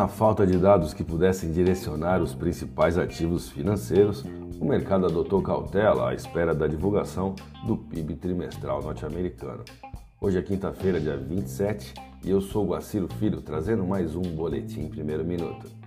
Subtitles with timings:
[0.00, 4.24] Na falta de dados que pudessem direcionar os principais ativos financeiros,
[4.58, 7.34] o mercado adotou cautela à espera da divulgação
[7.66, 9.62] do PIB trimestral norte-americano.
[10.18, 11.92] Hoje é quinta-feira, dia 27,
[12.24, 15.79] e eu sou Guaciro Filho, trazendo mais um Boletim Primeiro Minuto.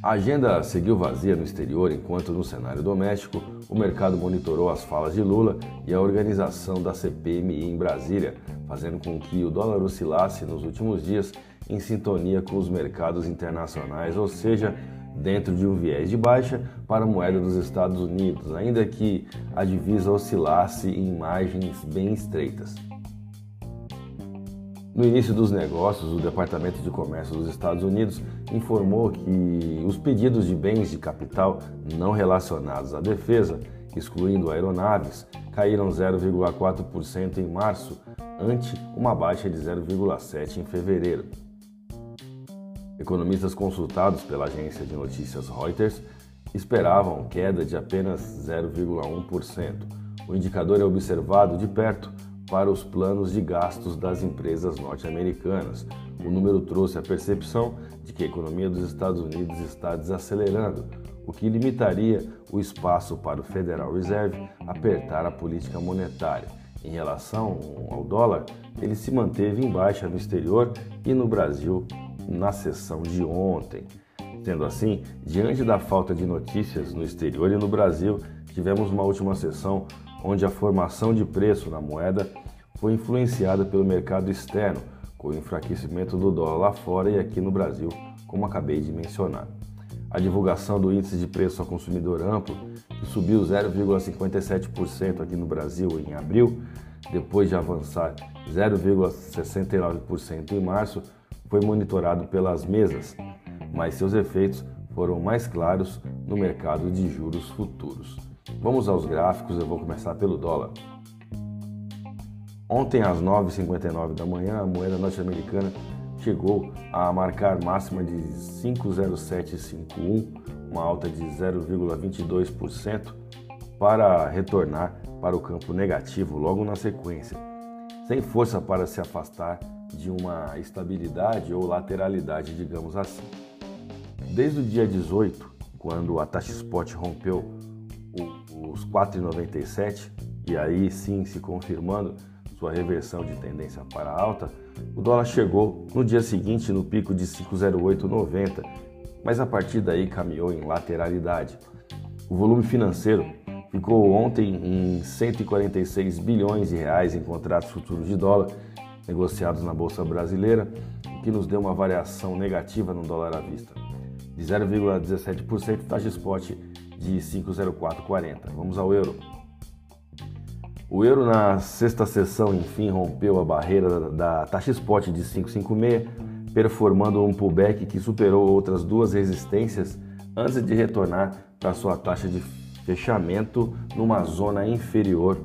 [0.00, 5.12] A agenda seguiu vazia no exterior, enquanto no cenário doméstico o mercado monitorou as falas
[5.12, 5.58] de Lula
[5.88, 8.34] e a organização da CPMI em Brasília,
[8.68, 11.32] fazendo com que o dólar oscilasse nos últimos dias
[11.68, 14.72] em sintonia com os mercados internacionais, ou seja,
[15.16, 19.26] dentro de um viés de baixa para a moeda dos Estados Unidos, ainda que
[19.56, 22.76] a divisa oscilasse em margens bem estreitas.
[24.98, 28.20] No início dos negócios, o Departamento de Comércio dos Estados Unidos
[28.52, 31.60] informou que os pedidos de bens de capital
[31.96, 33.60] não relacionados à defesa,
[33.94, 38.00] excluindo aeronaves, caíram 0,4% em março,
[38.40, 41.26] ante uma baixa de 0,7% em fevereiro.
[42.98, 46.02] Economistas consultados pela agência de notícias Reuters
[46.52, 49.74] esperavam queda de apenas 0,1%.
[50.26, 52.12] O indicador é observado de perto
[52.48, 55.86] para os planos de gastos das empresas norte-americanas.
[56.24, 60.84] O número trouxe a percepção de que a economia dos Estados Unidos está desacelerando,
[61.26, 66.48] o que limitaria o espaço para o Federal Reserve apertar a política monetária.
[66.82, 67.58] Em relação
[67.90, 68.46] ao dólar,
[68.80, 70.72] ele se manteve em baixa no exterior
[71.04, 71.86] e no Brasil
[72.26, 73.84] na sessão de ontem.
[74.42, 78.18] Sendo assim, diante da falta de notícias no exterior e no Brasil,
[78.54, 79.86] tivemos uma última sessão
[80.22, 82.28] onde a formação de preço na moeda
[82.76, 84.80] foi influenciada pelo mercado externo,
[85.16, 87.88] com o enfraquecimento do dólar lá fora e aqui no Brasil,
[88.26, 89.48] como acabei de mencionar.
[90.10, 92.56] A divulgação do índice de preço ao consumidor amplo,
[92.88, 96.62] que subiu 0,57% aqui no Brasil em abril,
[97.12, 98.14] depois de avançar
[98.52, 101.02] 0,69% em março,
[101.48, 103.16] foi monitorado pelas mesas,
[103.72, 108.16] mas seus efeitos foram mais claros no mercado de juros futuros.
[108.56, 110.70] Vamos aos gráficos, eu vou começar pelo dólar.
[112.68, 115.72] Ontem às 9h59 da manhã, a moeda norte-americana
[116.18, 123.14] chegou a marcar máxima de 5,0751, uma alta de 0,22%,
[123.78, 127.38] para retornar para o campo negativo logo na sequência,
[128.08, 129.60] sem força para se afastar
[129.94, 133.22] de uma estabilidade ou lateralidade, digamos assim.
[134.34, 137.44] Desde o dia 18, quando a taxa spot rompeu
[138.52, 140.10] os 4,97
[140.48, 142.14] e aí sim se confirmando
[142.58, 144.50] sua reversão de tendência para alta,
[144.96, 148.62] o dólar chegou no dia seguinte no pico de 5,0890,
[149.24, 151.56] mas a partir daí caminhou em lateralidade.
[152.28, 153.24] O volume financeiro
[153.70, 158.48] ficou ontem em 146 bilhões de reais em contratos futuros de dólar
[159.06, 160.68] negociados na bolsa brasileira,
[161.06, 163.72] o que nos deu uma variação negativa no dólar à vista,
[164.36, 166.52] de 0,17%, taxa spot
[166.98, 168.50] de 5,0440.
[168.54, 169.14] Vamos ao euro.
[170.90, 176.08] O euro na sexta sessão, enfim, rompeu a barreira da taxa spot de 5,56,
[176.52, 179.98] performando um pullback que superou outras duas resistências
[180.36, 182.40] antes de retornar para sua taxa de
[182.84, 185.42] fechamento numa zona inferior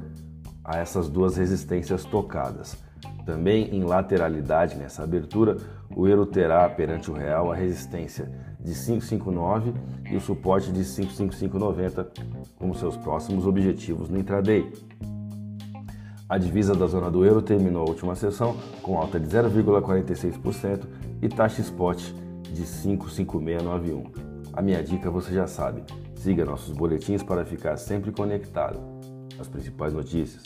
[0.64, 2.78] a essas duas resistências tocadas.
[3.26, 5.58] Também em lateralidade nessa abertura,
[5.96, 8.30] o euro terá perante o real a resistência
[8.60, 9.74] de 559
[10.10, 12.12] e o suporte de 55590
[12.58, 14.72] como seus próximos objetivos no intraday.
[16.28, 20.86] A divisa da zona do euro terminou a última sessão com alta de 0,46%
[21.22, 22.02] e taxa spot
[22.52, 24.04] de 55691.
[24.54, 25.84] A minha dica você já sabe,
[26.16, 28.80] siga nossos boletins para ficar sempre conectado.
[29.40, 30.44] As principais notícias.